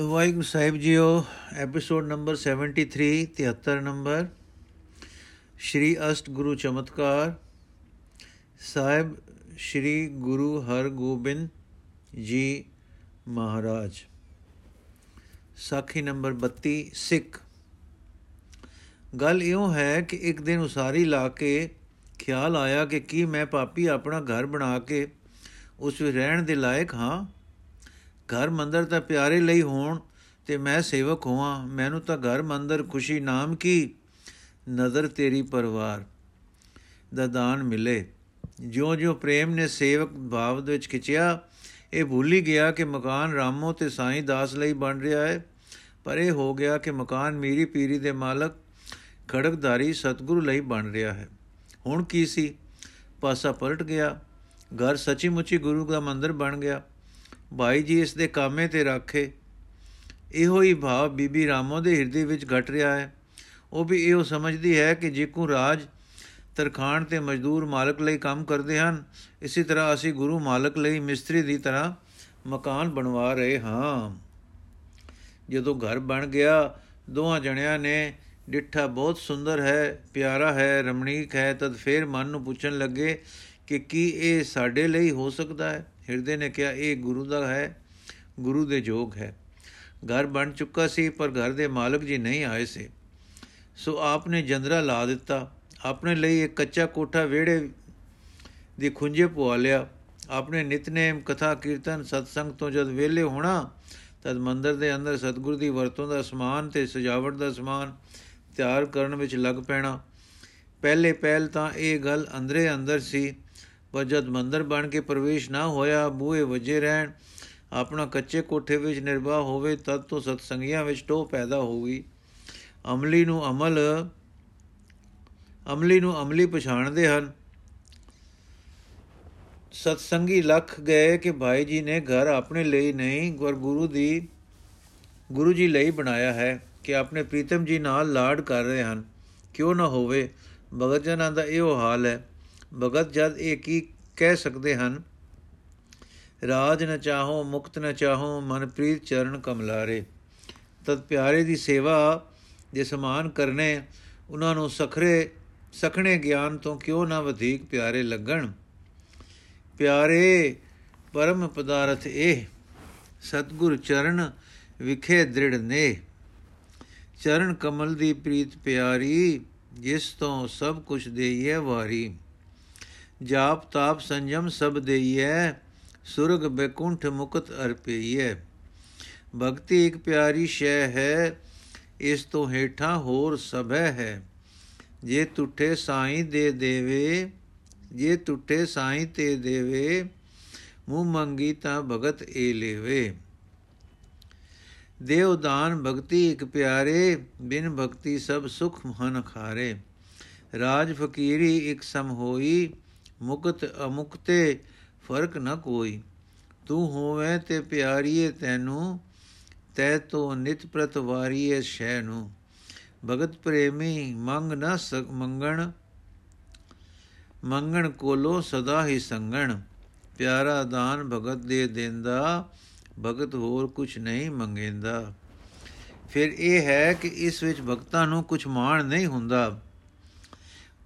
[0.00, 4.28] ਵਾਹਿਗੁਰੂ ਸਾਹਿਬ ਜੀਓ episode number 73 73 number
[5.58, 7.34] Shri ਅਸ਼ਟ ਗੁਰੂ ਚਮਤਕਾਰ,
[8.60, 9.16] ਸਾਹਿਬ
[9.58, 11.48] ਸ਼੍ਰੀ ਗੁਰੂ ਹਰਗੋਬਿੰਦ
[12.22, 12.64] ਜੀ
[13.28, 13.92] ਮਹਾਰਾਜ।
[15.56, 17.40] ਸਾਖੀ ਨੰਬਰ 32 ਸਿੱਖ।
[19.20, 21.70] ਗੱਲ ਇਉਂ ਹੈ ਕਿ ਇੱਕ ਦਿਨ ਉਸਾਰੀ ਲਾ ਕੇ
[22.18, 25.08] ਖਿਆਲ ਆਇਆ ਕਿ ਕੀ ਮੈਂ ਪਾਪੀ ਆਪਣਾ ਘਰ ਬਣਾ ਕੇ
[25.80, 27.35] ਉਸ ਵਿੱਚ ਰਹਿਣ ਦੇ ਲਾਇਕ ਹਾਂ?
[28.34, 30.00] ਘਰ ਮੰਦਰ ਤਾਂ ਪਿਆਰੇ ਲਈ ਹੋਣ
[30.46, 33.94] ਤੇ ਮੈਂ ਸੇਵਕ ਹੋਵਾਂ, ਮੈਨੂੰ ਤਾਂ ਘਰ ਮੰਦਰ ਖੁਸ਼ੀ ਨਾਮ ਕੀ?
[34.70, 36.04] ਨਜ਼ਰ ਤੇਰੀ ਪਰਵਾਰ
[37.14, 38.08] ਦਾ ਦਾਨ ਮਿਲੇ।
[38.60, 41.40] ਜਿਉਂ-ਜਿਉਂ ਪ੍ਰੇਮ ਨੇ ਸੇਵਕ ਭਾਵ ਦੇ ਵਿੱਚ ਖਿਚਿਆ,
[41.92, 45.44] ਇਹ ਭੁੱਲ ਹੀ ਗਿਆ ਕਿ ਮਕਾਨ ਰਾਮੋ ਤੇ ਸਾਈਂ ਦਾਸ ਲਈ ਬਣ ਰਿਹਾ ਹੈ।
[46.04, 48.52] ਪਰ ਇਹ ਹੋ ਗਿਆ ਕਿ ਮਕਾਨ ਮੀਰੀ ਪੀਰੀ ਦੇ ਮਾਲਕ
[49.28, 51.28] ਖੜਕਧਾਰੀ ਸਤਗੁਰੂ ਲਈ ਬਣ ਰਿਹਾ ਹੈ।
[51.86, 52.54] ਹੁਣ ਕੀ ਸੀ?
[53.20, 54.20] ਪਾਸਾ ਪਲਟ ਗਿਆ।
[54.76, 56.82] ਘਰ ਸੱਚੀ ਮੁੱਚੀ ਗੁਰੂ ਦਾ ਮੰਦਰ ਬਣ ਗਿਆ।
[57.58, 59.32] ਭਾਈ ਜੀ ਇਸ ਦੇ ਕਾਮੇ ਤੇ ਰੱਖੇ।
[60.32, 63.14] ਇਹੋ ਹੀ ਭਾਵ ਬੀਬੀ ਰਾਮੋ ਦੇ ਹਿਰਦੇ ਵਿੱਚ ਘਟ ਰਿਹਾ ਹੈ।
[63.72, 65.80] ਉਹ ਵੀ ਇਹੋ ਸਮਝਦੀ ਹੈ ਕਿ ਜਿਕੂ ਰਾਜ
[66.56, 69.04] ਤਰਖਾਨ ਤੇ ਮਜ਼ਦੂਰ ਮਾਲਕ ਲਈ ਕੰਮ ਕਰਦੇ ਹਨ,
[69.42, 71.92] ਇਸੇ ਤਰ੍ਹਾਂ ਅਸੀਂ ਗੁਰੂ ਮਾਲਕ ਲਈ ਮਿਸਤਰੀ ਦੀ ਤਰ੍ਹਾਂ
[72.48, 74.16] ਮਕਾਨ ਬਣਵਾ ਰਹੇ ਹਾਂ।
[75.50, 76.78] ਜਦੋਂ ਘਰ ਬਣ ਗਿਆ,
[77.10, 78.14] ਦੋਹਾਂ ਜਣਿਆਂ ਨੇ
[78.50, 83.22] ਡਿੱਠਾ ਬਹੁਤ ਸੁੰਦਰ ਹੈ, ਪਿਆਰਾ ਹੈ, ਰਮਣੀਕ ਹੈ, ਤਦ ਫੇਰ ਮਨ ਨੂੰ ਪੁੱਛਣ ਲੱਗੇ
[83.66, 85.86] ਕਿ ਕੀ ਇਹ ਸਾਡੇ ਲਈ ਹੋ ਸਕਦਾ ਹੈ?
[86.10, 87.82] ਹਿਰਦੇ ਨੇ ਕਿਹਾ, ਇਹ ਗੁਰੂ ਦਾ ਹੈ,
[88.40, 89.36] ਗੁਰੂ ਦੇ ਜੋਗ ਹੈ।
[90.06, 92.88] ਘਰ ਬਣ ਚੁੱਕਾ ਸੀ, ਪਰ ਘਰ ਦੇ ਮਾਲਕ ਜੀ ਨਹੀਂ ਆਏ ਸੀ।
[93.76, 95.52] ਸੋ ਆਪਨੇ ਜੰਦਰਾ ਲਾ ਦਿੱਤਾ।
[95.84, 97.68] ਆਪਣੇ ਲਈ ਇੱਕ ਕੱਚਾ ਕੋਠਾ ਵਿਹੜੇ
[98.80, 99.88] ਦੀ ਖੁੰਝੇ ਪਵਾ ਲਿਆ।
[100.30, 103.70] ਆਪਣੇ ਨਿਤਨੇਮ, ਕਥਾ, ਕੀਰਤਨ, ਸਤਸੰਗ ਤੋਂ ਜਦ ਵੇਲੇ ਹੋਣਾ,
[104.22, 107.96] ਤਦ ਮੰਦਰ ਦੇ ਅੰਦਰ ਸਤਗੁਰ ਦੀ ਵਰਤੋਂ ਦਾ ਸਮਾਨ ਤੇ ਸਜਾਵਟ ਦਾ ਸਮਾਨ
[108.56, 110.04] ਤਿਆਰ ਕਰਨ ਵਿੱਚ ਲੱਗ ਪੈਣਾ।
[110.82, 113.36] ਪਹਿਲੇ ਪਹਿਲ ਤਾਂ ਇਹ ਗੱਲ ਅੰਦਰੇ ਅੰਦਰ ਸੀ
[113.92, 117.10] ਪਰ ਜਦ ਮੰਦਰ ਬਣ ਕੇ ਪ੍ਰਵੇਸ਼ ਨਾ ਹੋਇਆ, ਬੂਹੇ ਵਜੇ ਰਹਿਣ,
[117.72, 122.04] ਆਪਣਾ ਕੱਚੇ ਕੋਠੇ ਵਿੱਚ ਨਿਰਵਾਹ ਹੋਵੇ, ਤਦ ਤੋਂ ਸਤਸੰਗੀਆਂ ਵਿੱਚ ਟੋ ਪੈਦਾ ਹੋਊਗੀ
[122.94, 124.08] ਅਮਲੀ ਨੂੰ ਅਮਲ,
[125.72, 127.32] ਅਮਲੀ ਨੂੰ ਅਮਲੀ ਪਛਾਣਦੇ ਹਨ।
[129.72, 134.28] ਸਤਸੰਗੀ ਲੱਖ ਗਏ ਕਿ ਭਾਈ ਜੀ ਨੇ ਘਰ ਆਪਣੇ ਲਈ ਨਹੀਂ, ਗੁਰ ਗੁਰੂ ਦੀ,
[135.32, 139.04] ਗੁਰੂ ਜੀ ਲਈ ਬਣਾਇਆ ਹੈ ਕਿ ਆਪਣੇ ਪ੍ਰੀਤਮ ਜੀ ਨਾਲ ਲਾਡ ਕਰ ਰਹੇ ਹਨ।
[139.54, 140.28] ਕਿਉਂ ਨਾ ਹੋਵੇ?
[140.82, 142.28] ਭਗਤ ਜਨਾਂ ਦਾ ਇਹੋ ਹਾਲ ਹੈ।
[142.80, 145.02] ਭਗਤ ਜਦ ਇਹ ਕੀ ਕਹਿ ਸਕਦੇ ਹਨ,
[146.46, 150.04] ਰਾਜ ਨ ਚਾਹੋ, ਮੁਕਤ ਨ ਚਾਹੋ ਮਨ ਪ੍ਰੀਤ ਚਰਨ ਕਮਲਾਰੇ।
[150.86, 152.26] ਤਦ ਪਿਆਰੇ ਦੀ ਸੇਵਾ
[152.74, 153.82] ਦੇ ਸਮਾਨ ਕਰਨੇ,
[154.30, 155.30] ਉਹਨਾਂ ਨੂੰ ਸਖਰੇ,
[155.72, 158.52] ਸਖਣੇ ਗਿਆਨ ਤੋਂ ਕਿਉਂ ਨਾ ਵਧੇਕ ਪਿਆਰੇ ਲੱਗਣ?
[159.78, 160.56] ਪਿਆਰੇ
[161.12, 162.44] ਪਰਮ ਪਦਾਰਥ ਇਹ,
[163.22, 164.32] ਸਤਗੁਰ ਚਰਨ
[164.78, 166.00] ਵਿਖੇ ਦ੍ਰਿੜ ਨੇ।
[167.24, 169.40] ਚਰਨ ਕਮਲ ਦੀ ਪ੍ਰੀਤ ਪਿਆਰੀ,
[169.72, 172.14] ਜਿਸ ਤੋਂ ਸਭ ਕੁਝ ਦੇਈਏ ਵਾਰੀ।
[173.22, 175.52] ਜਾਪ ਤਾਪ ਸੰਜਮ ਸਭ ਦੇਈਏ
[176.04, 178.36] ਸੁਰਗ ਬੇਕੁੰਠ ਮੁਕਤ ਅਰਪਈਏ
[179.36, 181.40] ਭਗਤੀ ਇੱਕ ਪਿਆਰੀ ਸ਼ੈ ਹੈ,
[182.00, 184.22] ਇਸ ਤੋਂ ਹੇਠਾਂ ਹੋਰ ਸਭੈ ਹੈ।
[185.04, 187.30] ਜੇ ਟੁੱਟੇ ਸਾਈਂ ਦੇ ਦੇਵੇ,
[187.92, 190.08] ਜੇ ਟੁੱਟੇ ਸਾਈਂ ਤੇ ਦੇਵੇ,
[190.88, 193.14] ਮੂੰਹ ਮੰਗੀ ਤਾਂ ਭਗਤ ਏ ਲੇਵੇ।
[195.02, 199.76] ਦੇਵ ਦਾਨ ਭਗਤੀ ਇੱਕ ਪਿਆਰੇ, ਬਿਨ ਭਗਤੀ ਸਭ ਸੁਖ ਮਨ ਖਾਰੇ।
[200.58, 202.72] ਰਾਜ ਫਕੀਰੀ ਇੱਕ ਸਮ ਹੋਈ
[203.22, 204.64] ਮੁਕਤ ਅਮੁਕਤੇ
[205.06, 206.02] ਫ਼ਰਕ ਨ ਕੋਈ।
[206.66, 209.00] ਤੂੰ ਹੋਵੇਂ ਤੇ ਪਿਆਰੀਏ ਤੈਨੂੰ,
[209.74, 212.30] ਤੈ ਤੋ ਨਿਤ ਪ੍ਰਤ ਵਾਰੀਏ ਸ਼ੈ ਨੂੰ
[213.06, 215.70] ਭਗਤ ਪ੍ਰੇਮੀ ਮੰਗ ਨ ਸਕ ਮੰਗਣ
[217.44, 219.60] ਮੰਗਣ ਕੋਲੋ ਸਦਾ ਹੀ ਸੰਗਣ।
[220.18, 222.48] ਪਿਆਰਾ ਦਾਨ ਭਗਤ ਦੇ ਦਿੰਦਾ,
[223.04, 225.12] ਭਗਤ ਹੋਰ ਕੁਝ ਨਹੀਂ ਮੰਗੇਂਦਾ।
[226.10, 229.60] ਫਿਰ ਇਹ ਹੈ ਕਿ ਇਸ ਵਿੱਚ ਭਗਤਾਂ ਨੂੰ ਕੁਝ ਮਾਣ ਨਹੀਂ ਹੁੰਦਾ।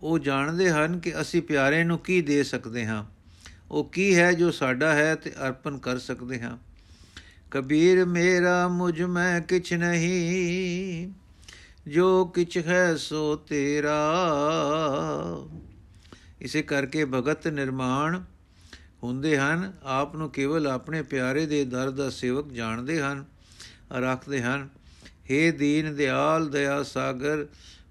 [0.03, 3.05] ਉਹ ਜਾਣਦੇ ਹਨ ਕਿ ਅਸੀਂ ਪਿਆਰੇ ਨੂੰ ਕੀ ਦੇ ਸਕਦੇ ਹਾਂ।
[3.71, 6.59] ਉਹ ਕੀ ਹੈ ਜੋ ਸਾਡਾ ਹੈ ਤੇ ਅਰਪਣ ਕਰ ਸਕਦੇ ਹਾਂ।
[7.51, 11.13] ਕਬੀਰ, ਮੇਰਾ ਮੁਝ ਮੈਂ ਕਿਛ ਨਹੀਂ।
[11.89, 14.15] ਜੋ ਕਿਛ ਹੈ ਸੋ ਤੇਰਾ।
[16.41, 18.23] ਇਸੇ ਕਰਕੇ ਭਗਤ ਨਿਰਮਾਣ
[19.03, 23.25] ਹੁੰਦੇ ਹਨ। ਆਪ ਨੂੰ ਕੇਵਲ ਆਪਣੇ ਪਿਆਰੇ ਦੇ ਦਰ ਦਾ ਸੇਵਕ ਜਾਣਦੇ ਹਨ,
[23.93, 24.69] ਰੱਖਦੇ ਹਨ।
[25.05, 27.47] हे ਦੀਨ ਦਿਆਲ, ਦਇਆ ਸਾਗਰ,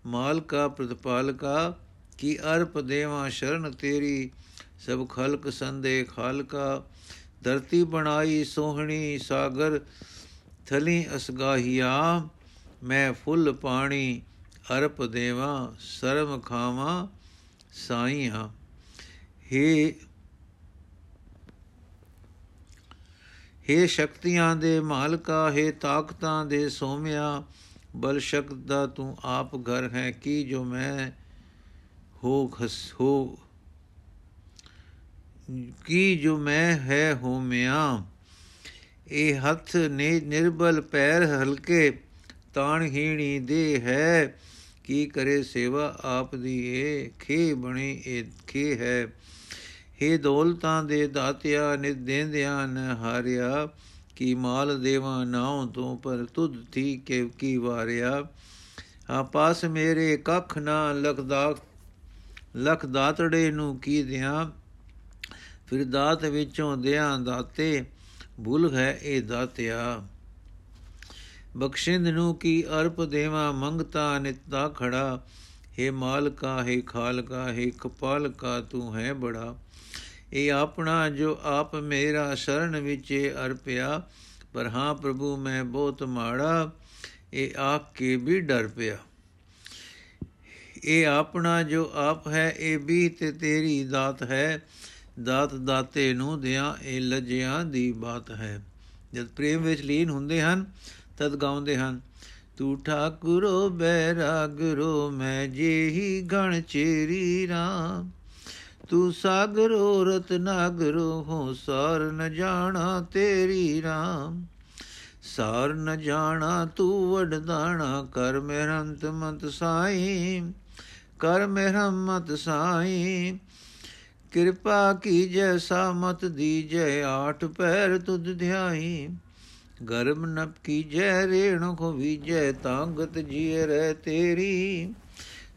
[0.05, 1.77] ਮਾਲਕਾ, ਪ੍ਰਤਪਾਲਕਾ
[2.19, 4.31] ਕਿ ਅਰਪ ਦੇਵਾ ਸ਼ਰਨ ਤੇਰੀ,
[4.79, 6.85] ਸਭ ਖਲਕ ਸੰਦੇ ਖਾਲਕਾ।
[7.43, 9.81] ਧਰਤੀ ਬਣਾਈ ਸੋਹਣੀ ਸਾਗਰ,
[10.67, 12.27] ਥਲੀ ਅਸਗਾਹੀਆ।
[12.83, 14.21] ਮੈਂ ਫੁੱਲ ਪਾਣੀ,
[14.77, 17.09] ਅਰਪ ਦੇਵਾ, ਸਰਮ ਖਾਵਾ,
[17.73, 18.49] ਸਾਈਆਂ।
[19.51, 19.95] ਹੇ
[23.69, 27.43] ਹੇ ਸ਼ਕਤੀਆਂ ਦੇ ਮਾਲਕਾ, ਹੇ ਤਾਕਤਾਂ ਦੇ ਸੋਮਿਆ।
[27.95, 31.11] ਬਲ ਸ਼ਕਤ ਦਾ ਤੂੰ ਆਪ ਘਰ ਹੈ, ਕੀ ਜੋ ਮੈਂ
[32.23, 33.37] ਹੋ ਖਸ। ਹੋ
[35.85, 38.05] ਕੀ ਜੋ ਮੈਂ ਹੈ ਹੋ ਮਿਆ।
[39.07, 41.99] ਇਹ ਹੱਥ ਨੇ ਨਿਰਬਲ ਪੈਰ ਹਲਕੇ
[42.53, 44.39] ਤਾਣਹੀਣੀ ਦੇ ਹੈ।
[44.83, 49.05] ਕੀ ਕਰੇ ਸੇਵਾ ਆਪ ਦੀ ਏ, ਖੇ ਬਣੇ ਇਹ ਖੇ ਹੈ।
[50.01, 53.69] हे ਦੌਲਤਾਂ ਦੇ ਦਾਤਿਆ ਨਿ ਦੇਂਦਿਆਂ ਨ ਹਾਰਿਆ।
[54.15, 58.27] ਕੀ ਮਾਲ ਦੇਵਾ ਨਾਉ ਤੋਂ, ਪਰ ਤੁਧ ਥੀ ਕੇ ਕੀ ਵਾਰਿਆ।
[59.09, 61.55] ਆ ਪਾਸ ਮੇਰੇ ਕੱਖ ਨਾ ਲਖਦਾ
[62.56, 64.50] ਲਖ ਦਾਤੜੇ ਨੂੰ ਕੀ ਦਿਆਂ
[65.66, 67.84] ਫਿਰ ਦਾਤ ਵਿੱਚੋਂ ਦਿਆਂ ਦਾਤੇ
[68.44, 70.02] ਭੁੱਲ ਹੈ ਇਹ ਦਾਤਿਆ
[71.56, 75.22] ਬਖਸ਼ਿੰਦ ਨੂੰ ਕੀ ਅਰਪ ਦੇਵਾ ਮੰਗਤਾ ਨਿਤਾ ਖੜਾ
[75.80, 79.54] हे ਮਾਲਕਾ हे ਖਾਲਕਾ हे ਕਪਾਲਕਾ ਤੂੰ ਹੈ ਬੜਾ
[80.32, 83.12] ਇਹ ਆਪਣਾ ਜੋ ਆਪ ਮੇਰਾ ਸ਼ਰਨ ਵਿੱਚ
[83.46, 84.02] ਅਰਪਿਆ
[84.52, 86.70] ਪਰ ਹਾਂ ਪ੍ਰਭੂ ਮੈਂ ਬਹੁਤ ਮਾੜਾ
[87.32, 88.96] ਇਹ ਆਖ ਕੇ ਵੀ ਡਰ ਪਿਆ
[90.83, 94.61] ਇਹ ਆਪਣਾ ਜੋ ਆਪ ਹੈ, ਇਹ ਵੀ ਤੇ ਤੇਰੀ ਦਾਤ ਹੈ।
[95.23, 98.61] ਦਾਤ ਦਾਤੇ ਨੂੰ ਦਿਆਂ, ਇਹ ਲਜਿਆਂ ਦੀ ਬਾਤ ਹੈ।
[99.13, 100.65] ਜਦ ਪ੍ਰੇਮ ਵਿੱਚ ਲੀਨ ਹੁੰਦੇ ਹਨ,
[101.17, 102.01] ਤਦ ਗਾਉਂਦੇ ਹਨ,
[102.57, 108.09] ਤੂੰ ਠਾਕੁਰੋ, ਬੈਰਾਗਰੋ, ਮੈਂ ਜੇਹੀ ਗਣ ਚੇਰੀ ਰਾਮ।
[108.89, 114.45] ਤੂੰ ਸਾਗਰੋ ਰਤਨਾਗਰੋ ਹੋ ਸਾਰ ਨ ਜਾਣਾ ਤੇਰੀ ਰਾਮ।
[115.35, 120.41] ਸਾਰ ਨ ਜਾਣਾ, ਤੂੰ ਵਡਦਾਣਾ ਕਰ ਮਿਹਰੰਤ ਮਤ ਸਾਈ।
[121.19, 123.37] ਕਰ ਮਿਹਰਮਤ ਸਾਈ।
[124.31, 129.07] ਕਿਰਪਾ ਕੀਜੈ, ਸਾਮਤ ਦੀਜੈ, ਆਠ ਪੈਰ ਤੁਧ ਧਿਆਈ।
[129.89, 134.93] ਗਰਮ ਨਪ ਕੀਜੈ, ਰੇਣ ਕੋ ਵੀਜੈ ਤਾਂਗਤ ਜੀਏ ਰਹਿ ਤੇਰੀ।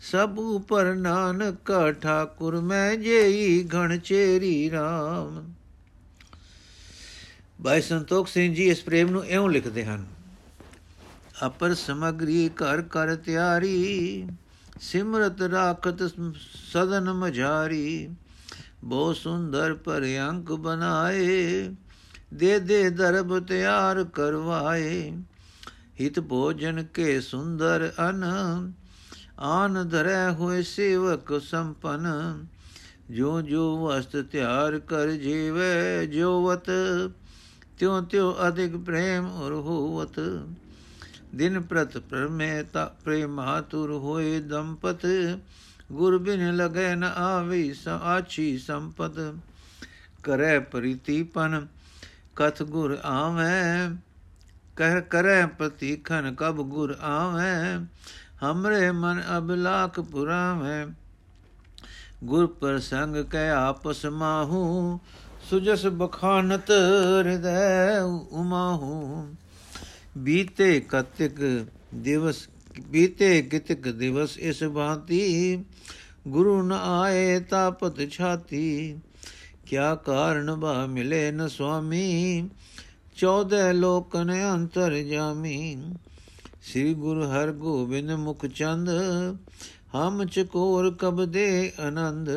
[0.03, 1.73] ਸਭ ਉਪਰ ਨਾਨਕ
[2.03, 5.43] ਠਾਕੁਰ, ਮੈਂ ਜੇਈ ਘਣ ਚੇਰੀ RAM
[7.65, 10.07] ਭਾਈ ਸੰਤੋਖ ਸਿੰਘ ਜੀ, ਇਸ ਪ੍ਰੇਮ ਨੂੰ ਇਉਂ ਲਿਖਦੇ ਹਨ,
[11.47, 14.27] ਅਪਰ ਸਮਗਰੀ ਕਰ ਕਰ ਤਿਆਰੀ
[14.81, 16.03] ਸਿਮਰਤ ਰਾਖਤ
[16.73, 18.09] ਸਦਨ ਮਝਾਰੀ,
[18.85, 21.69] ਬਹੁ ਸੁੰਦਰ ਪਰ ਅੰਕ ਬਨਾਏ
[22.35, 25.13] ਦੇ ਦੇ ਦਰਬ ਤਿਆਰ ਕਰਵਾਏ।
[26.01, 28.25] ਹਿਤ ਭੋਜਨ ਕੇ ਸੁੰਦਰ ਅਨ,
[29.39, 32.07] ਆਨ ਧਰੈ ਹੋਏ ਸੇਵਕ ਸੰਪਨ।
[33.11, 36.71] ਜੋ ਜੋ ਵਸਤ ਤਿਆਰ ਕਰ ਜੀਵੇ ਜੋਵਤ,
[37.79, 40.21] ਤਿਉ ਤਿਉ ਅਧਿਕ ਪ੍ਰੇਮ ਔਰ ਹੋਵਤ।
[41.35, 45.07] ਦਿਨ ਪ੍ਰਤ ਪ੍ਰਮੇਤਾ ਪ੍ਰੇਮਾਤੁਰ ਹੋਏ ਦੰਪਤ,
[45.93, 49.35] ਗੁਰ ਬਿਨ ਲਗੈ ਨ ਆਵੀ ਆਛੀ ਸੰਪਤ।
[50.23, 51.67] ਕਰੈ ਪ੍ਰੀਤੀਪਨ,
[52.37, 53.91] ਕਥ ਗੁਰ ਆਵੈ,
[54.77, 57.79] ਕਹਿ ਕਰੈ ਪ੍ਰਤੀਖਨ, ਕਬ ਗੁਰ ਆਵੈ,
[58.43, 60.87] ਹਮਰੇ ਮਨ ਅਬਲਾਕ ਪੁਰਾਵੈ।
[62.25, 65.01] ਗੁਰ ਪ੍ਰਸੰਗ ਕੈ ਆਪਸ ਮਾਹੂ,
[65.51, 68.01] ਸੁਜਸ ਬਖਾਨਤ ਹਿਰਦੈ
[68.31, 69.35] ਉਮਾਹੂ।
[70.19, 72.49] ਬੀਤੇ ਕਤਿਕ ਦਿਵਸ,
[72.89, 75.65] ਬੀਤੇ ਕਿਤਕ ਦਿਵਸ ਇਸ ਭਾਂਤੀ
[76.29, 78.97] ਗੁਰੂ ਨ ਆਏ ਤਾਪਤ ਛਾਤੀ,
[79.67, 82.49] ਕਿਆ ਕਾਰਨ ਬਾ ਮਿਲੇ ਨ ਸੁਆਮੀ।
[83.17, 85.83] ਚੌਦੇ ਲੋਕਨ ਅੰਤਰ ਜਾਮੀ।
[86.63, 88.89] ਸ੍ਰੀ ਗੁਰੂ ਹਰ ਗੋਬਿੰਦ ਮੁਖ ਚੰਦ,
[89.95, 92.31] ਹਮ ਚਕੋਰ ਕਬ ਦੇ ਆਨੰਦ।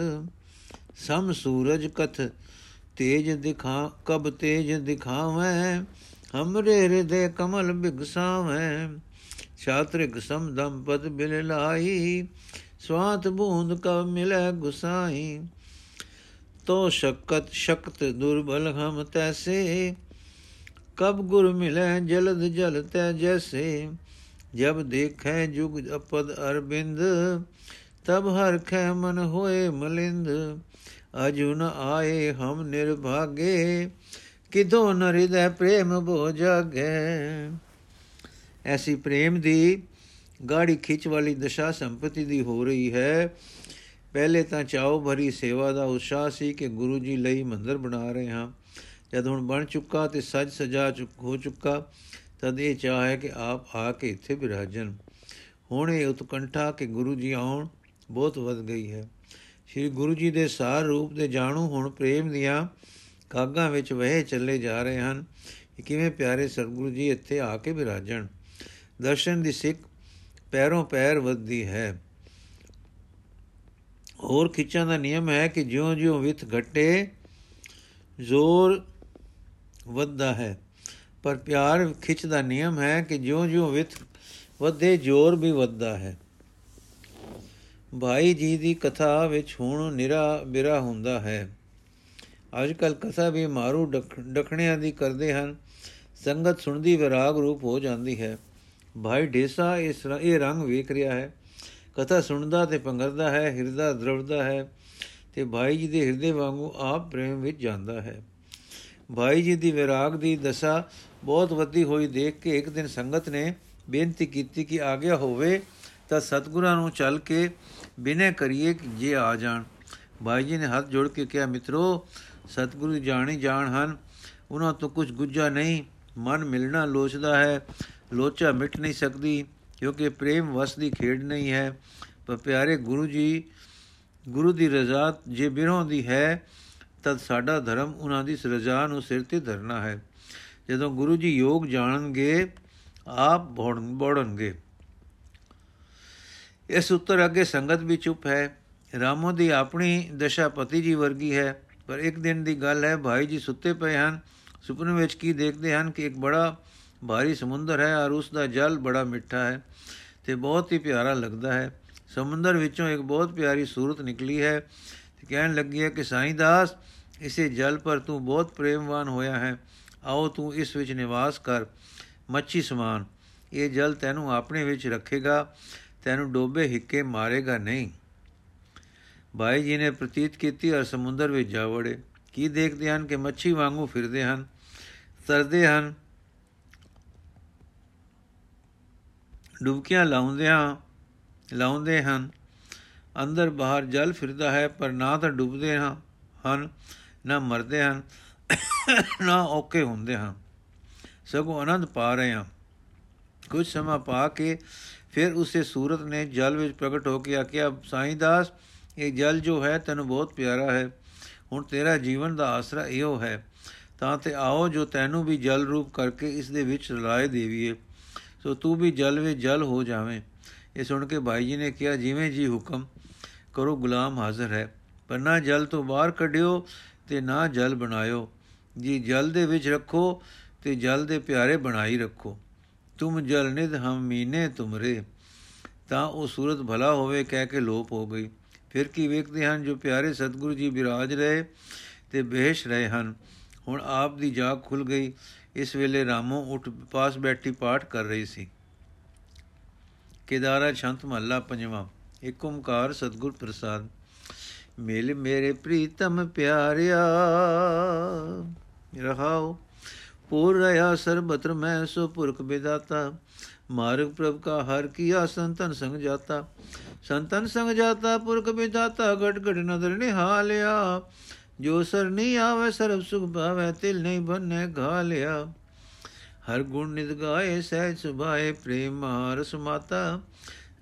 [0.98, 2.22] ਸਮ ਸੂਰਜ ਕਥ
[2.96, 5.84] ਤੇਜ ਦਿਖਾ, ਕਬ ਤੇਜ ਦਿਖਾਵੇਂ।
[6.36, 9.00] ਹਮਰੇ ਹਿਰਦੇ ਕਮਲ ਬਿਗਸਾਵੇਂ,
[9.58, 12.28] ਛਾਤਰਿਕ ਸਮਦਮ ਪਦ ਬਿਲ ਲਾਈ
[12.80, 15.40] ਸਵਾਤ ਬੂੰਦ ਕਬ ਮਿਲੇ ਗੁਸਾਈ।
[16.66, 19.96] ਤੋ ਸ਼ਕਤ ਸ਼ਕਤ ਦੁਰਬਲ ਹਮ ਤੈਸੇ,
[20.98, 23.90] ਕਬ ਗੁਰ ਮਿਲੇ ਜਲਦ ਜਲ ਤੈ ਜੈਸੇ।
[24.56, 27.00] ਜਬ ਦੇਖੈ ਜੁਗ ਅਪਦ ਅਰਬਿੰਦ,
[28.06, 30.30] ਤਬ ਹਰ ਖੈ ਮਨ ਹੋਏ ਮਲਿੰਦ।
[31.28, 33.90] ਅਜੁਨ ਆਏ ਹਮ ਨਿਰਭਾਗੇ
[34.56, 36.82] ਕਿਧੋ ਨ ਹਿਰਦੈ ਪ੍ਰੇਮ ਬੋ ਜਾਗੇ?
[38.66, 39.84] ਐਸੀ ਪ੍ਰੇਮ ਦੀ
[40.50, 43.36] ਗਾੜੀ ਖਿੱਚ ਵਾਲੀ ਦਸ਼ਾ ਸੰਪਤੀ ਦੀ ਹੋ ਰਹੀ ਹੈ।
[44.14, 48.30] ਪਹਿਲੇ ਤਾਂ ਚਾਉ ਭਰੀ ਸੇਵਾ ਦਾ ਉਤਸ਼ਾਹ ਸੀ ਕਿ ਗੁਰੂ ਜੀ ਲਈ ਮੰਦਰ ਬਣਾ ਰਹੇ
[48.30, 48.52] ਹਾਂ।
[49.14, 51.92] ਜਦ ਹੁਣ ਬਣ ਚੁੱਕਾ ਤੇ ਸਜ ਸਜਾ ਚੁੱਕ ਹੋ ਚੁੱਕਾ,
[52.42, 54.96] ਤਦ ਇਹ ਚਾਹ ਹੈ ਕਿ ਆਪ ਆ ਕੇ ਇੱਥੇ ਬਿਰਾਜਨ
[55.72, 57.68] ਹੁਣ ਇਹ ਉਤਕੰਠਾ ਕਿ ਗੁਰੂ ਜੀ ਆਉਣ
[58.12, 59.10] ਬਹੁਤ ਵੱਧ ਗਈ ਹੈ।
[59.72, 62.68] ਸ੍ਰੀ ਗੁਰੂ ਜੀ ਦੇ ਸਾਰ ਰੂਪ ਦੇ ਜਾਣੂ ਹੁਣ ਪ੍ਰੇਮ ਦੀਆਂ
[63.30, 65.26] ਕਾਗਾਂ ਵਿੱਚ ਵਹਿ ਚੱਲੇ ਜਾ ਰਹੇ ਹਨ
[65.78, 68.28] ਕਿ ਕਿਵੇਂ ਪਿਆਰੇ ਸਤਿਗੁਰੂ ਜੀ ਇੱਥੇ ਆ ਕੇ ਬਿਰਾਜਣ।
[69.02, 69.80] ਦਰਸ਼ਨ ਦੀ ਸਿੱਖ
[70.52, 72.02] ਪੈਰੋਂ ਪੈਰ ਵੱਧਦੀ ਹੈ।
[74.24, 77.08] ਹੋਰ ਖਿੱਚਾਂ ਦਾ ਨਿਯਮ ਹੈ ਕਿ ਜਿਉਂ-ਜਿਉਂ ਵਿਥ ਘਟੇ
[78.22, 78.86] ਜ਼ੋਰ
[79.88, 80.60] ਵੱਧਦਾ ਹੈ।
[81.24, 83.88] ਪਰ ਪਿਆਰ ਖਿੱਚ ਦਾ ਨਿਯਮ ਹੈ ਕਿ ਜਿਉਂ-ਜਿਉਂ ਵਿਥ
[84.62, 86.18] ਵਧੇ ਜ਼ੋਰ ਵੀ ਵੱਧਦਾ ਹੈ।
[88.02, 91.58] ਭਾਈ ਜੀ ਦੀ ਕਥਾ ਵਿੱਚ ਹੁਣ ਨਿਰਾ ਬਿਰਾ ਹੁੰਦਾ ਹੈ।
[92.64, 93.86] ਅੱਜ ਕੱਲ ਕਥਾ ਵੀ ਮਾਰੂ
[94.20, 95.56] ਡਖਣਿਆਂ ਦੀ ਕਰਦੇ ਹਨ।
[96.24, 98.38] ਸੰਗਤ ਸੁਣਦੀ ਵਿਰਾਗ ਰੂਪ ਹੋ ਜਾਂਦੀ ਹੈ।
[99.04, 101.34] ਭਾਈ ਢੇਸਾ ਇਸ ਇਹ ਰੰਗ ਵੇਖ ਰਿਹਾ ਹੈ।
[101.98, 104.72] ਕਥਾ ਸੁਣਦਾ ਤੇ ਪੰਗਰਦਾ ਹੈ, ਹਿਰਦਾ ਦਰਵਦਾ ਹੈ
[105.36, 108.22] ਤੇ ਭਾਈ ਜੀ ਦੇ ਹਿਰਦੇ ਵਾਂਗੂ ਆਪ ਪ੍ਰੇਮ ਵਿੱਚ ਜਾਂਦਾ ਹੈ।
[109.16, 110.88] ਭਾਈ ਜੀ ਦੀ ਵਿਰਾਗ ਦੀ ਦਸ਼ਾ
[111.24, 113.54] ਬਹੁਤ ਵੱਧੀ ਹੋਈ ਦੇਖ ਕੇ ਇੱਕ ਦਿਨ ਸੰਗਤ ਨੇ
[113.90, 115.62] ਬੇਨਤੀ ਕੀਤੀ ਕਿ ਆਗਿਆ ਹੋਵੇ
[116.10, 117.50] ਤਾਂ ਸਤਗੁਰਾਂ ਨੂੰ ਚੱਲ ਕੇ
[118.00, 119.64] ਬਿਨੇ ਕਰੀਏ ਕਿ ਜੇ ਆ ਜਾਣ।
[120.26, 122.08] ਭਾਈ ਜੀ ਨੇ ਹੱਥ ਜੋੜ ਕੇ ਕਿਹਾ, ਮਿੱਤਰੋ
[122.50, 123.98] ਸਤਗੁਰੂ ਜਾਣੀ ਜਾਣ ਹਨ।
[124.52, 125.84] ਉਹਨਾਂ ਤੋਂ ਕੁਝ ਗੁੱਜਾ ਨਹੀਂ।
[126.18, 127.66] ਮਨ ਮਿਲਣਾ ਲੋਚਦਾ ਹੈ।
[128.14, 129.46] ਲੋਚਾ ਮਿਟ ਨਹੀਂ ਸਕਦੀ,
[129.78, 131.80] ਕਿਉਂਕਿ ਪ੍ਰੇਮ ਵਸ ਦੀ ਖੇਡ ਨਹੀਂ ਹੈ।
[132.28, 133.44] ਪਰ ਪਿਆਰੇ ਗੁਰੂ ਜੀ,
[134.30, 136.42] ਗੁਰੂ ਦੀ ਰਜ਼ਾ ਜੇ ਬਿਰੋਂ ਦੀ ਹੈ,
[137.04, 140.04] ਤਦ ਸਾਡਾ ਧਰਮ ਉਹਨਾਂ ਦੀ ਰਜ਼ਾ ਨੂੰ ਸਿਰ ਤੇ ਧਰਨਾ ਹੈ।
[140.70, 142.52] ਜਦੋਂ ਗੁਰੂ ਜੀ ਯੋਗ ਜਾਣਨਗੇ,
[143.08, 143.42] ਆਪ
[143.80, 144.60] ਬੋੜਨਗੇ।
[146.70, 148.58] ਇਸ ਉੱਤਰ ਅੱਗੇ ਸੰਗਤ ਵੀ ਚੁੱਪ ਹੈ।
[149.00, 153.26] ਰਾਮੋ ਦੀ ਆਪਣੀ ਦਸ਼ਾ ਪਤੀ ਜੀ ਵਰਗੀ ਹੈ। ਪਰ ਇੱਕ ਦਿਨ ਦੀ ਗੱਲ ਹੈ, ਭਾਈ
[153.26, 154.20] ਜੀ ਸੁੱਤੇ ਪਏ ਹਨ।
[154.62, 156.58] ਸੁਪਨੇ ਵਿੱਚ ਕੀ ਦੇਖਦੇ ਹਨ ਕਿ ਇੱਕ ਬੜਾ
[157.08, 159.64] ਭਾਰੀ ਸਮੁੰਦਰ ਹੈ ਔਰ ਉਸ ਦਾ ਜਲ ਬੜਾ ਮਿੱਠਾ ਹੈ
[160.26, 164.60] ਤੇ ਬਹੁਤ ਹੀ ਪਿਆਰਾ ਲੱਗਦਾ ਹੈ। ਸਮੁੰਦਰ ਵਿੱਚੋਂ ਇੱਕ ਬਹੁਤ ਪਿਆਰੀ ਸੂਰਤ ਨਿਕਲੀ ਹੈ
[165.22, 166.76] ਤੇ ਕਹਿਣ ਲੱਗੀ ਹੈ ਕਿ, ਸਾਈਂ ਦਾਸ,
[167.22, 169.60] ਇਸੇ ਜਲ ਪਰ ਤੂੰ ਬਹੁਤ ਪ੍ਰੇਮਵਾਨ ਹੋਇਆ ਹੈ।
[170.04, 171.66] ਆਓ ਤੂੰ ਇਸ ਵਿੱਚ ਨਿਵਾਸ ਕਰ,
[172.32, 173.06] ਮੱਛੀ ਸਮਾਨ।
[173.54, 175.56] ਇਹ ਜਲ ਤੈਨੂੰ ਆਪਣੇ ਵਿੱਚ ਰੱਖੇਗਾ,
[176.04, 177.90] ਤੈਨੂੰ ਡੋਬੇ ਹਿੱਕੇ ਮਾਰੇਗਾ ਨਹੀਂ।
[179.38, 181.98] ਭਾਈ ਜੀ ਨੇ ਪ੍ਰਤੀਤ ਕੀਤੀ ਔਰ ਸਮੁੰਦਰ ਵਿੱਚ ਜਾ ਵੜੇ।
[182.34, 184.46] ਕੀ ਦੇਖਦੇ ਹਨ ਕਿ ਮੱਛੀ ਵਾਂਗੂ ਫਿਰਦੇ ਹਨ?
[185.28, 185.94] ਤਰਦੇ ਹਨ।
[189.64, 190.78] ਡੁਬਕੀਆਂ ਲਾਉਂਦੇ ਹਨ
[191.54, 192.30] ਲਾਉਂਦੇ ਹਨ।
[193.24, 196.70] ਅੰਦਰ ਬਾਹਰ ਜਲ ਫਿਰਦਾ ਹੈ, ਪਰ ਨਾ ਤਾਂ ਡੁੱਬਦੇ ਹਨ,
[197.26, 198.02] ਨਾ ਮਰਦੇ ਹਨ,
[199.22, 200.34] ਨਾ ਔਕੇ ਹੁੰਦੇ ਹਨ
[201.26, 202.46] ਸਗੋਂ ਆਨੰਦ ਪਾ ਰਹੇ ਹਨ
[203.50, 204.58] ਕੁਝ ਸਮਾਂ ਪਾ ਕੇ
[205.12, 208.52] ਫਿਰ ਉਸੇ ਸੂਰਤ ਨੇ ਜਲ ਵਿੱਚ ਪ੍ਰਗਟ ਹੋ ਕੇ ਆਖਿਆ, ਸਾਈਂ ਦਾਸ
[208.98, 210.90] ਇਹ ਜਲ ਜੋ ਹੈ ਤੈਨੂੰ ਬਹੁਤ ਪਿਆਰਾ ਹੈ।
[211.52, 213.46] ਹੁਣ ਤੇਰਾ ਜੀਵਨ ਦਾ ਆਸਰਾ ਇਹੋ ਹੈ।
[214.00, 217.76] ਤਾਂ ਤੇ ਆਓ ਜੋ ਤੈਨੂੰ ਵੀ ਜਲ ਰੂਪ ਕਰਕੇ ਇਸ ਦੇ ਵਿੱਚ ਰਲਾਏ ਦੇਵੀਏ।
[218.44, 220.22] ਸੋ ਤੂੰ ਵੀ ਜਲ ਵਿੱਚ ਜਲ ਹੋ ਜਾਵੇਂ।
[220.76, 222.88] ਇਹ ਸੁਣ ਕੇ ਭਾਈ ਜੀ ਨੇ ਕਿਹਾ, ਜਿਵੇਂ ਜੀ ਹੁਕਮ
[223.54, 224.76] ਕਰੋ, ਗੁਲਾਮ ਹਾਜ਼ਰ ਹੈ।
[225.08, 226.68] ਪਰ ਨਾ ਜਲ ਤੋਂ ਬਾਹਰ ਕੱਢਿਓ
[227.08, 228.32] ਤੇ ਨਾ ਜਲ ਬਣਾਇਓ।
[228.80, 230.24] ਜੀ ਜਲ ਦੇ ਵਿੱਚ ਰੱਖੋ
[230.64, 232.40] ਤੇ ਜਲ ਦੇ ਪਿਆਰੇ ਬਣਾਈ ਰੱਖੋ।
[232.98, 235.04] ਤੁਮ ਜਲ ਨਿਧ ਹਮ ਮੀਨੇ ਤੁਮਰੇ।
[235.90, 238.30] ਤਾਂ ਉਹ ਸੂਰਤ ਭਲਾ ਹੋਵੇ ਕਹਿ ਕੇ ਲੋਪ ਹੋ ਗਈ।
[238.76, 241.46] ਫਿਰ ਕੀ ਵੇਖਦੇ ਹਨ ਜੋ ਪਿਆਰੇ ਸਤਿਗੁਰੂ ਜੀ ਬਿਰਾਜ ਰਹੇ
[242.12, 243.16] ਤੇ ਬੇਹਸ਼ ਰਹੇ ਹਨ?
[243.68, 245.14] ਹੁਣ ਆਪ ਦੀ ਜਾਗ ਖੁੱਲ ਗਈ।
[245.56, 248.48] ਇਸ ਵੇਲੇ ਰਾਮੋ ਉੱਠ ਪਾਸ ਬੈਠੀ ਪਾਠ ਕਰ ਰਹੀ ਸੀ।
[250.28, 251.88] ਕੇਦਾਰਾ ਸ਼ੰਤ ਮਹੱਲਾ ਪੰਜਵਾਂ।
[252.24, 253.88] ਏਕ ਓੰਕਾਰ ਸਤਿਗੁਰ ਪ੍ਰਸਾਦ।
[254.80, 257.06] ਮਿਲ ਮੇਰੇ ਪ੍ਰੀਤਮ ਪਿਆਰਿਆ,
[258.98, 259.60] ਰਹਾਓ।
[260.30, 262.42] ਪੂਰ ਰਹਾ ਸਰਬਤਰ ਮੈਂ ਸੋ ਪੁਰਖ
[263.70, 266.48] ਬਿਦਾਤਾ ਮਾਰਗ ਪ੍ਰਭ ਕਾ ਹਰ ਕੀਆ ਸੰਤਨ ਸੰਗ ਜਾਤਾ
[267.04, 271.02] ਸੰਤਨ ਸੰਗ ਜਾਤਾ ਪੁਰਖ ਬਿਦਾਤਾ ਗਟ ਗਟ ਨਦਰ ਨਿਹਾਲਿਆ
[271.62, 275.48] ਜੋ ਸਰ ਨਹੀਂ ਆਵੇ ਸਰਬ ਸੁਖ ਭਾਵੇ ਤਿਲ ਨਹੀਂ ਬੰਨੇ ਘਾਲਿਆ
[276.50, 279.06] ਹਰ ਗੁਣ ਨਿਦ ਗਾਏ ਸਹਿਜ ਸੁਭਾਏ ਪ੍ਰੇਮ
[279.40, 280.22] ਰਸ ਮਾਤਾ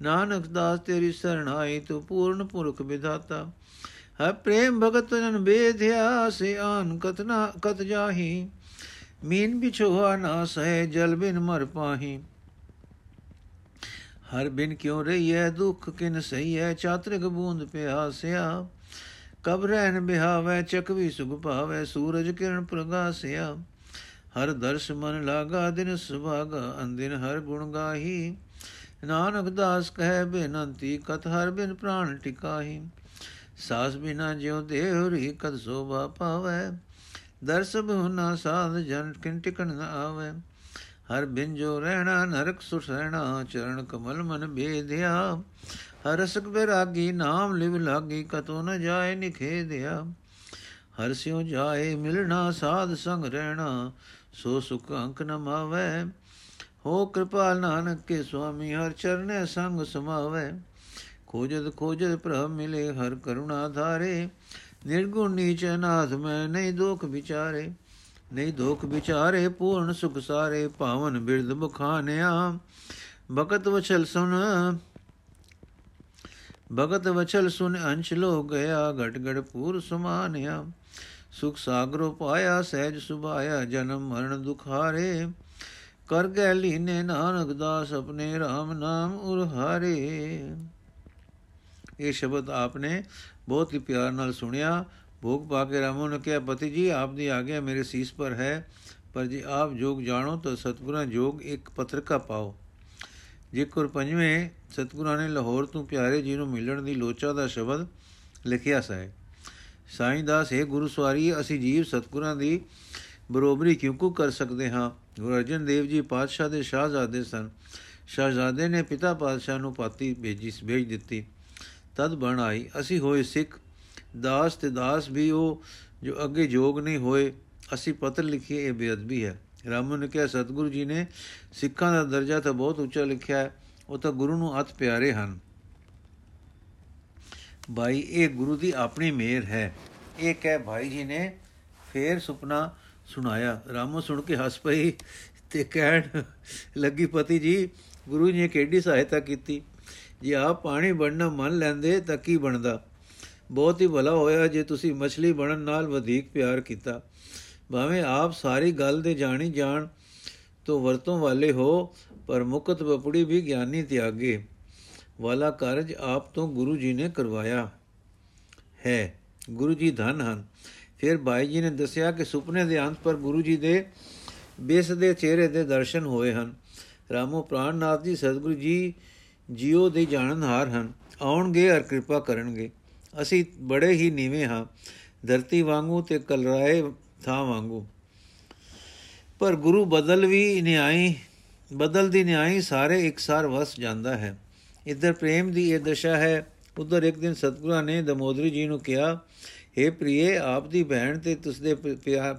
[0.01, 3.51] ਨਾਨਕ ਦਾਸ ਤੇਰੀ ਸਰਣਾਈ ਤੂੰ ਪੂਰਨ ਪੁਰਖ ਵਿਦਾਤਾ
[4.21, 8.49] ਹਰ ਪ੍ਰੇਮ ਭਗਤ ਜਨ ਬੇਧਿਆ ਸੇ ਆਨ ਕਤਨਾ ਕਤ ਜਾਹੀ
[9.23, 12.19] ਮੀਨ ਬਿਛੋਆ ਨਾ ਸਹਿ ਜਲ ਬਿਨ ਮਰ ਪਾਹੀ
[14.33, 18.67] ਹਰ ਬਿਨ ਕਿਉ ਰਹੀਐ ਦੁਖ ਕਿਨ ਸਹੀਐ, ਚਾਤਰਿਕ ਬੂੰਦ ਪਿਆਸਿਆ
[19.43, 23.57] ਕਬ ਰਹਿਨ ਬਿਹਾਵੇ ਚਕਵੀ ਸੁਖ ਭਾਵੇ, ਸੂਰਜ ਕਿਰਨ ਪ੍ਰਗਾਸਿਆ।
[24.37, 28.37] ਹਰ ਦਰਸ਼ ਮਨ ਲਾਗਾ, ਦਿਨ ਸੁਭਾਗਾ ਅੰਦਿਨ ਹਰ ਗੁਣ ਗਾਹੀ।
[29.03, 32.81] ਨਾਨਕ ਦਾਸ ਕਹੈ ਬੇਨੰਤੀ ਕਤ ਹਰ ਬਿਨ ਪ੍ਰਾਣ ਟਿਕਾਹੀ।
[33.57, 36.77] ਸਾਸ ਬਿਨਾ ਜਿਉ ਦੇਹ ਰੀ ਕਦ ਸੋਭਾ ਪਾਵੇ।
[37.43, 40.31] ਦਰਸ ਬਹੁਨਾ ਸਾਧ ਜਨ, ਕਿਨ ਟਿਕਣ ਨ ਆਵੇ।
[41.07, 45.13] ਹਰ ਬਿਨ ਜੋ ਰਹਿਣਾ ਨਰਕ ਸੁਸਹਿਣਾ ਚਰਨ ਕਮਲ ਮਨ ਬੇਧਿਆ
[46.07, 50.03] ਹਰ ਰਸਕ ਬਿਰਾਗੀ ਨਾਮ ਲਿਵ ਲਾਗੀ ਕਤੋ ਨ ਜਾਏ ਨਿਖੇਦਿਆ
[50.99, 53.91] ਹਰ ਸਿਉ ਜਾਏ ਮਿਲਣਾ ਸਾਧ ਸੰਗ ਰਹਿਣਾ
[54.33, 56.05] ਸੋ ਸੁਖ ਅੰਕ ਨ ਮਾਵੇ
[56.85, 60.49] ਹੋ ਕਿਰਪਾਲ ਨਾਨਕ ਕੇ ਸੁਆਮੀ ਹਰ ਚਰਨੇ ਸੰਗ ਸਮਾਵੇ
[61.27, 64.29] ਖੋਜਦ ਖੋਜਦ ਪ੍ਰਭ ਮਿਲੇ ਹਰ ਕਰੁਣਾ ਧਾਰੇ
[64.87, 67.71] ਨਿਰਗੁਣ ਨੀਚ ਨਾਥ ਮੈਂ ਨਹੀਂ ਦੁਖ ਵਿਚਾਰੇ
[68.33, 72.59] ਨਹੀਂ ਦੁਖ ਵਿਚਾਰੇ ਪੂਰਨ ਸੁਖ ਸਾਰੇ ਪਾਵਨ ਬਿਰਦ ਬਖਾਨਿਆ।
[73.31, 74.33] ਬਕਤ ਵਛਲ ਸੁਨ,
[76.75, 80.65] ਭਗਤ ਵਚਲ ਸੁਨ ਅੰਸ਼ ਲੋ ਗਿਆ, ਘਟ ਘਟ ਪੂਰ ਸਮਾਨਿਆ।
[81.31, 85.27] ਸੁਖ ਸਾਗਰੋ ਪਾਇਆ, ਸਹਿਜ ਸੁਭਾਇਆ, ਜਨਮ ਮਰਨ ਦੁਖਾਰੇ।
[86.07, 89.95] ਕਰ ਗੈ ਲੀਨੇ ਨਾਨਕ ਦਾਸ, ਆਪਣੇ RAM ਨਾਮ ਉਰਹਾਰੇ।
[91.99, 93.03] ਇਹ ਸ਼ਬਦ ਆਪਨੇ
[93.47, 94.85] ਬਹੁਤ ਹੀ ਪਿਆਰ ਨਾਲ ਸੁਣਿਆ।
[95.23, 98.71] ਭੋਗ ਪਾ ਕੇ ਰਾਮੋ ਨੇ ਕਿਹਾ, ਪਤੀ ਜੀ, ਆਪ ਦੀ ਆਗਿਆ ਮੇਰੇ ਸੀਸ ਪਰ ਹੈ,
[99.13, 102.55] ਪਰ ਜੇ ਆਪ ਜੋਗ ਜਾਣੋ ਤਾਂ ਸਤਗੁਰਾਂ ਜੋਗ ਇੱਕ ਪਤਰਕਾ ਪਾਓ।
[103.53, 107.87] ਜੇਕਰ ਪੰਜਵੇਂ, ਸਤਗੁਰਾਂ ਨੇ ਲਾਹੌਰ ਤੋਂ ਪਿਆਰੇ ਜੀ ਨੂੰ ਮਿਲਣ ਦੀ ਲੋਚਾ ਦਾ ਸ਼ਬਦ
[108.45, 109.09] ਲਿਖਿਆ ਸੈ
[109.97, 112.61] ਸਾਈਂ ਦਾਸ, ਹੈ ਗੁਰੂ ਸਵਾਰੀ, ਅਸੀਂ ਜੀਵ ਸਤਗੁਰਾਂ ਦੀ
[113.31, 114.91] ਬਰੋਬਰੀ ਕਿਉਂ ਕੋ ਕਰ ਸਕਦੇ ਹਾਂ?
[115.21, 117.49] ਗੁਰੂ ਅਰਜਨ ਦੇਵ ਜੀ ਪਾਤਸ਼ਾਹ ਦੇ ਸ਼ਾਹਜ਼ਾਦੇ ਸਨ।
[118.07, 121.25] ਸ਼ਾਹਜ਼ਾਦੇ ਨੇ ਪਿਤਾ ਪਾਤਸ਼ਾਹ ਨੂੰ ਪਾਤੀ ਭੇਜੀ, ਭੇਜ ਦਿੱਤੀ।
[121.95, 123.59] ਤਦ ਬਣ ਆਈ, ਅਸੀਂ ਹੋਏ ਸਿੱਖ
[124.21, 125.63] ਦਾਸ ਤੇ ਦਾਸ ਵੀ ਉਹ
[126.03, 127.33] ਜੋ ਅੱਗੇ ਜੋਗ ਨਹੀਂ ਹੋਏ,
[127.73, 129.39] ਅਸੀਂ ਪੱਤਰ ਲਿਖੀਏ, ਇਹ ਬੇਅਦਬੀ ਹੈ।
[129.69, 131.07] ਰਾਮੂ ਨੇ ਕਿਹਾ, ਸਤਿਗੁਰੂ ਜੀ ਨੇ
[131.53, 133.55] ਸਿੱਖਾਂ ਦਾ ਦਰਜਾ ਤਾਂ ਬਹੁਤ ਉੱਚਾ ਲਿਖਿਆ ਹੈ,
[133.89, 135.39] ਉਹ ਤਾਂ ਗੁਰੂ ਨੂੰ ਅਤ ਪਿਆਰੇ ਹਨ।
[137.75, 139.75] ਭਾਈ, ਇਹ ਗੁਰੂ ਦੀ ਆਪਣੀ ਮਿਹਰ ਹੈ।
[140.19, 141.37] ਇਹ ਕਹਿ ਭਾਈ ਜੀ ਨੇ
[141.93, 144.91] ਫੇਰ ਸੁਪਨਾ ਸੁਣਾਇਆ। ਰਾਮੋ ਸੁਣ ਕੇ ਹੱਸ ਪਈ
[145.51, 146.01] ਤੇ ਕਹਿਣ
[146.77, 147.69] ਲੱਗੀ, ਪਤੀ ਜੀ,
[148.09, 149.61] ਗੁਰੂ ਜੀ ਨੇ ਕਿਹੜੀ ਸਹਾਇਤਾ ਕੀਤੀ?
[150.21, 152.85] ਜੇ ਆਪ ਪਾਣੀ ਬਣਨਾ ਮੰਨ ਲੈਂਦੇ ਤਾਂ ਕੀ ਬਣਦਾ?
[153.51, 157.01] ਬਹੁਤ ਹੀ ਭਲਾ ਹੋਇਆ ਜੇ ਤੁਸੀਂ ਮਛਲੀ ਬਣਨ ਨਾਲ ਵਧੇਕ ਪਿਆਰ ਕੀਤਾ।
[157.71, 159.87] ਭਾਵੇਂ ਆਪ ਸਾਰੀ ਗੱਲ ਦੇ ਜਾਣੀ ਜਾਣ
[160.65, 161.95] ਤੋਂ ਵਰਤੋਂ ਵਾਲੇ ਹੋ,
[162.27, 164.45] ਪਰ ਮੁਕਤ ਬਪੜੀ ਵੀ ਗਿਆਨੀ ਤਿਆਗੇ।
[165.21, 167.69] ਵਾਲਾ ਕਾਰਜ ਆਪ ਤੋਂ ਗੁਰੂ ਜੀ ਨੇ ਕਰਵਾਇਆ।
[168.85, 169.19] ਹੈ,
[169.49, 170.43] ਗੁਰੂ ਜੀ ਧਨ ਹਨ।
[170.99, 173.85] ਫਿਰ ਭਾਈ ਜੀ ਨੇ ਦੱਸਿਆ ਕਿ ਸੁਪਨੇ ਦੇ ਅੰਤ ਪਰ ਗੁਰੂ ਜੀ ਦੇ
[174.61, 176.53] ਬੇਸ ਦੇ ਚਿਹਰੇ ਦੇ ਦਰਸ਼ਨ ਹੋਏ ਹਨ।
[177.13, 178.93] ਰਾਮੋ ਪ੍ਰਾਨਨਾਥ ਜੀ, ਸਤਿਗੁਰੂ ਜੀ,
[179.53, 182.71] ਜੀਓ ਦੇ ਜਾਣਨਹਾਰ ਹਨ। ਆਉਣਗੇ ਅਰ ਕਿਰਪਾ ਕਰਨਗੇ।
[183.21, 184.65] ਅਸੀਂ ਬੜੇ ਹੀ ਨੀਵੇਂ ਹਾਂ।
[185.27, 186.83] ਧਰਤੀ ਵਾਂਗੂ ਤੇ ਕਲਰਾਏ
[187.25, 187.87] ਥਾਂ ਵਾਂਗੂ।
[189.39, 191.15] ਪਰ ਗੁਰੂ ਬਦਲ ਵੀ ਨਿਆਈ,
[191.73, 194.39] ਬਦਲ ਦੀ ਨਿਆਈ ਸਾਰੇ ਇਕਸਾਰ ਵਸ ਜਾਂਦਾ ਹੈ।
[194.87, 199.19] ਇਧਰ ਪ੍ਰੇਮ ਦੀ ਇਹ ਦਸ਼ਾ ਹੈ। ਉਧਰ ਇੱਕ ਦਿਨ ਸਤਗੁਰਾਂ ਨੇ ਦਮੋਦਰੀ ਜੀ ਨੂੰ ਕਿਹਾ
[199.79, 201.75] हे ਪ੍ਰਿਏ, ਆਪ ਦੀ ਭੈਣ ਤੇ ਤੁਸਦੇ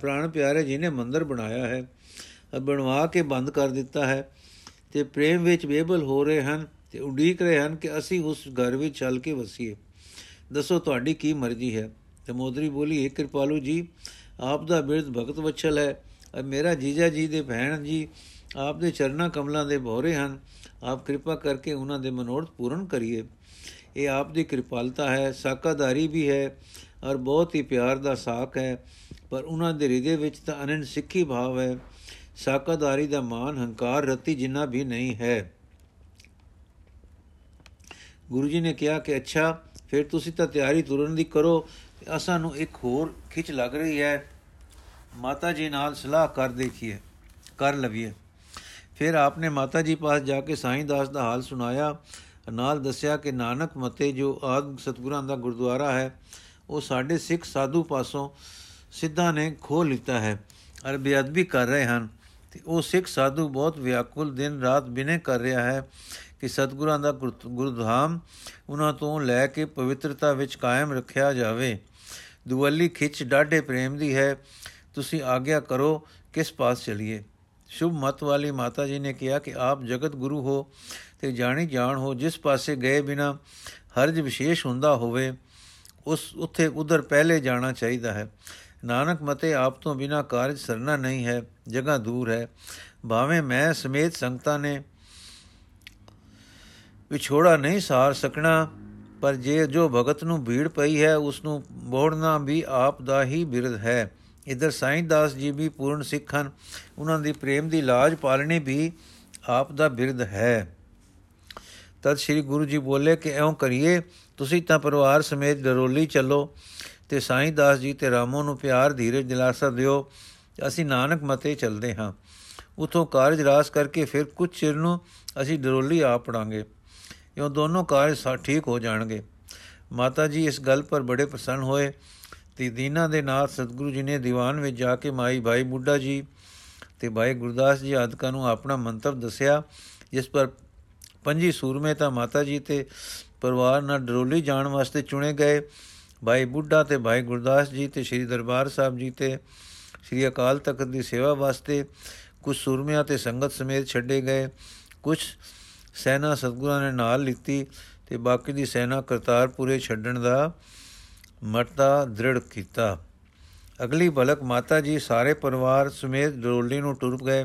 [0.00, 1.90] ਪ੍ਰਾਣ ਪਿਆਰੇ ਜੀ ਨੇ ਮੰਦਰ ਬਣਾਇਆ ਹੈ।
[2.62, 4.30] ਬਣਵਾ ਕੇ ਬੰਦ ਕਰ ਦਿੱਤਾ ਹੈ।
[4.92, 8.76] ਤੇ ਪ੍ਰੇਮ ਵਿੱਚ ਬੇਬਲ ਹੋ ਰਹੇ ਹਨ ਤੇ ਉਡੀਕ ਰਹੇ ਹਨ ਕਿ ਅਸੀਂ ਉਸ ਘਰ
[8.76, 9.76] ਵਿੱਚ ਚੱਲ ਕੇ ਵਸੀਏ।
[10.52, 11.90] ਦੱਸੋ ਤੁਹਾਡੀ ਕੀ ਮਰਜ਼ੀ ਹੈ?
[12.26, 13.88] ਤੇ ਮੋਦਰੀ ਬੋਲੀ ਇੱਕ ਕਿਰਪਾਲੂ ਜੀ,
[14.40, 16.02] ਆਪ ਦਾ ਬਿਰਧ ਭਗਤ ਵਛਲ ਹੈ।
[16.34, 18.08] ਔਰ ਮੇਰਾ ਜੀਜਾ ਜੀ ਦੇ ਭੈਣ ਜੀ,
[18.56, 20.38] ਆਪ ਦੇ ਚਰਨਾ ਕਮਲਾਂ ਦੇ ਭੋਰੇ ਹਨ।
[20.82, 23.24] ਆਪ ਕਿਰਪਾ ਕਰਕੇ ਉਹਨਾਂ ਦੇ ਮਨੋਰਥ ਪੂਰਨ ਕਰੀਏ।
[23.96, 26.56] ਇਹ ਆਪ ਦੀ ਕਿਰਪਾਲਤਾ ਹੈ ਸਾਕਾਦਾਰੀ ਵੀ ਹੈ
[27.04, 28.84] ਔਰ ਬਹੁਤ ਹੀ ਪਿਆਰ ਦਾ ਸਾਖ ਹੈ।
[29.30, 31.78] ਪਰ ਉਹਨਾਂ ਦੇ ਹਿਰਦੇ ਵਿੱਚ ਤਾਂ ਅਨੰਦ ਸਿੱਖੀ ਭਾਵ ਹੈ।
[32.36, 35.54] ਸਾਕਾਦਾਰੀ ਦਾ ਮਾਨ ਹੰਕਾਰ ਰਤੀ ਜਿੰਨਾ ਵੀ ਨਹੀਂ ਹੈ।
[38.30, 39.62] ਗੁਰੂ ਜੀ ਨੇ ਕਿਹਾ ਕਿ, ਅੱਛਾ
[39.94, 41.68] ਫਿਰ ਤੁਸੀਂ ਤਾਂ ਤਿਆਰੀ ਤੁਰਨ ਦੀ ਕਰੋ।
[42.16, 44.26] ਅਸਾਂ ਨੂੰ ਇੱਕ ਹੋਰ ਖਿੱਚ ਲੱਗ ਰਹੀ ਹੈ।
[45.16, 46.98] ਮਾਤਾ ਜੀ ਨਾਲ ਸਲਾਹ ਕਰ ਦੇਖੀਏ,
[47.58, 48.12] ਕਰ ਲਵੀਏ।
[48.96, 51.96] ਫਿਰ ਆਪਨੇ ਮਾਤਾ ਜੀ ਪਾਸ ਜਾ ਕੇ ਸਾਈਂ ਦਾਸ ਦਾ ਹਾਲ ਸੁਣਾਇਆ।
[52.52, 56.20] ਨਾਲ ਦੱਸਿਆ ਕਿ ਨਾਨਕ ਮਤੇ ਜੋ ਆਦ ਸਤਗੁਰਾਂ ਦਾ ਗੁਰਦੁਆਰਾ ਹੈ,
[56.70, 58.28] ਉਹ ਸਾਡੇ ਸਿੱਖ ਸਾਧੂ ਪਾਸੋਂ
[58.92, 60.44] ਸਿੱਧਾ ਨੇ ਖੋ ਲਿੱਤਾ ਹੈ
[60.90, 62.08] ਅਰ ਬੇਅਦਬੀ ਕਰ ਰਹੇ ਹਨ।
[62.52, 65.88] ਤੇ ਉਹ ਸਿੱਖ ਸਾਧੂ ਬਹੁਤ ਵਿਆਕੁਲ ਦਿਨ ਰਾਤ ਬਿਨੇ ਕਰ ਰਿਹਾ ਹੈ।
[66.40, 67.12] ਕਿ ਸਤਗੁਰਾਂ ਦਾ
[67.46, 68.20] ਗੁਰਧਾਮ
[68.68, 71.78] ਉਹਨਾਂ ਤੋਂ ਲੈ ਕੇ ਪਵਿੱਤਰਤਾ ਵਿੱਚ ਕਾਇਮ ਰੱਖਿਆ ਜਾਵੇ।
[72.48, 74.36] ਦੁਵੱਲੀ ਖਿੱਚ ਡਾਢੇ ਪ੍ਰੇਮ ਦੀ ਹੈ।
[74.94, 77.24] ਤੁਸੀਂ ਆਗਿਆ ਕਰੋ, ਕਿਸ ਪਾਸ ਚਲੀਏ?
[77.68, 80.66] ਸ਼ੁਭ ਮਤ ਵਾਲੀ ਮਾਤਾ ਜੀ ਨੇ ਕਿਹਾ ਕਿ ਆਪ ਜਗਤ ਗੁਰੂ ਹੋ
[81.20, 85.32] ਤੇ ਜਾਣੀ ਜਾਣ ਹੋ, ਜਿਸ ਪਾਸੇ ਗਏ ਬਿਨਾ ਹਰਜ ਵਿਸ਼ੇਸ਼ ਹੁੰਦਾ ਹੋਵੇ,
[86.06, 88.30] ਉਸ ਉੱਥੇ ਉਧਰ ਪਹਿਲੇ ਜਾਣਾ ਚਾਹੀਦਾ ਹੈ।
[88.84, 92.48] ਨਾਨਕ ਮਤੇ ਆਪ ਤੋਂ ਬਿਨਾ ਕਾਰਜ ਸਰਨਾ ਨਹੀਂ ਹੈ, ਜਗ੍ਹਾ ਦੂਰ ਹੈ।
[93.08, 94.82] ਭਾਵੇਂ ਮੈਂ ਸਮੇਤ ਸੰਗਤਾਂ ਨੇ
[97.14, 98.70] ਵਿਛੋੜਾ ਨਹੀਂ ਸਾਰ ਸਕਣਾ,
[99.20, 103.44] ਪਰ ਜੇ ਜੋ ਭਗਤ ਨੂੰ ਭੀੜ ਪਈ ਹੈ ਉਸ ਨੂੰ ਬੋੜਨਾ ਵੀ ਆਪ ਦਾ ਹੀ
[103.44, 104.10] ਬਿਰਧ ਹੈ।
[104.46, 106.50] ਇਧਰ ਸਾਈਂ ਦਾਸ ਜੀ ਵੀ ਪੂਰਨ ਸਿੱਖ ਹਨ।
[106.98, 108.92] ਉਹਨਾਂ ਦੀ ਪ੍ਰੇਮ ਦੀ ਲਾਜ ਪਾਲਣੀ ਵੀ
[109.48, 110.76] ਆਪ ਦਾ ਬਿਰਧ ਹੈ।
[112.02, 114.00] ਤਦ ਸ੍ਰੀ ਗੁਰੂ ਜੀ ਬੋਲੇ ਕਿ ਐਉਂ ਕਰੀਏ,
[114.36, 116.50] ਤੁਸੀਂ ਤਾਂ ਪਰਿਵਾਰ ਸਮੇਤ ਡਰੋਲੀ ਚੱਲੋ
[117.08, 120.10] ਤੇ ਸਾਈਂ ਦਾਸ ਜੀ ਤੇ ਰਾਮੋ ਨੂੰ ਪਿਆਰ ਧੀਰਜ ਦਿਲਾਸਾ ਦਿਓ।
[120.68, 122.12] ਅਸੀਂ ਨਾਨਕ ਮਤੇ ਚੱਲਦੇ ਹਾਂ।
[122.78, 125.00] ਉਥੋਂ ਕਾਰਜ ਰਾਸ ਕਰਕੇ ਫਿਰ ਕੁਝ ਚਿਰ ਨੂੰ
[125.42, 126.64] ਅਸੀਂ ਡਰੋਲੀ ਆ ਪੜਾਂਗੇ।
[127.38, 129.22] ਇਹ ਦੋਨੋਂ ਕਾਰਜ ਸਾ ਠੀਕ ਹੋ ਜਾਣਗੇ।
[129.92, 131.92] ਮਾਤਾ ਜੀ ਇਸ ਗੱਲ ਪਰ ਬੜੇ ਪ੍ਰਸੰਨ ਹੋਏ
[132.56, 136.22] ਤੇ ਦੀਨਾ ਦੇ ਨਾਲ ਸਤਿਗੁਰੂ ਜੀ ਨੇ ਦੀਵਾਨ ਵਿੱਚ ਜਾ ਕੇ ਮਾਈ ਭਾਈ ਬੁੱਢਾ ਜੀ
[137.00, 139.62] ਤੇ ਭਾਈ ਗੁਰਦਾਸ ਜੀ ਆਦਿਕਾਂ ਨੂੰ ਆਪਣਾ ਮੰਤਵ ਦੱਸਿਆ,
[140.12, 140.48] ਜਿਸ ਪਰ
[141.24, 142.84] ਪੰਜੀ ਸੂਰਮੇ ਤਾਂ ਮਾਤਾ ਜੀ ਤੇ
[143.40, 145.60] ਪਰਿਵਾਰ ਨਾਲ ਡਰੋਲੀ ਜਾਣ ਵਾਸਤੇ ਚੁਣੇ ਗਏ।
[146.24, 149.36] ਭਾਈ ਬੁੱਢਾ ਤੇ ਭਾਈ ਗੁਰਦਾਸ ਜੀ ਤੇ ਸ੍ਰੀ ਦਰਬਾਰ ਸਾਹਿਬ ਜੀ ਤੇ
[150.04, 151.84] ਸ੍ਰੀ ਅਕਾਲ ਤਖਤ ਦੀ ਸੇਵਾ ਵਾਸਤੇ
[152.42, 154.48] ਕੁਝ ਸੂਰਮਿਆਂ ਤੇ ਸੰਗਤ ਸਮੇਤ ਛੱਡੇ ਗਏ।
[155.02, 155.18] ਕੁਝ
[155.94, 157.66] ਸੈਨਾ ਸਤਗੁਰਾਂ ਨੇ ਨਾਲ ਲਿੱਤੀ
[158.06, 160.52] ਤੇ ਬਾਕੀ ਦੀ ਸੈਨਾ ਕਰਤਾਰਪੁਰੇ ਛੱਡਣ ਦਾ
[161.44, 162.98] ਮਰਤਾ ਦ੍ਰਿੜ ਕੀਤਾ।
[163.84, 167.44] ਅਗਲੀ ਬਲਕ ਮਾਤਾ ਜੀ ਸਾਰੇ ਪਰਿਵਾਰ ਸਮੇਤ ਡਰੋਲੀ ਨੂੰ ਟੁਰ ਗਏ।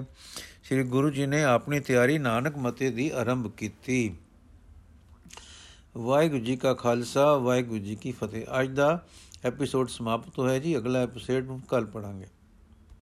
[0.63, 4.15] ਸ੍ਰੀ ਗੁਰੂ ਜੀ ਨੇ ਆਪਣੀ ਤਿਆਰੀ ਨਾਨਕ ਮਤੇ ਦੀ ਆਰੰਭ ਕੀਤੀ।
[5.97, 9.05] ਵਾਹਿਗੁਰੂ ਜੀ ਕਾ ਖਾਲਸਾ, ਵਾਹਿਗੁਰੂ ਜੀ ਕੀ ਫਤਿਹ। ਅੱਜ ਦਾ
[9.45, 12.25] ਐਪੀਸੋਡ ਸਮਾਪਤ ਹੋਇਆ ਜੀ। ਅਗਲਾ ਐਪੀਸੋਡ ਨੂੰ ਕੱਲ ਪੜਾਂਗੇ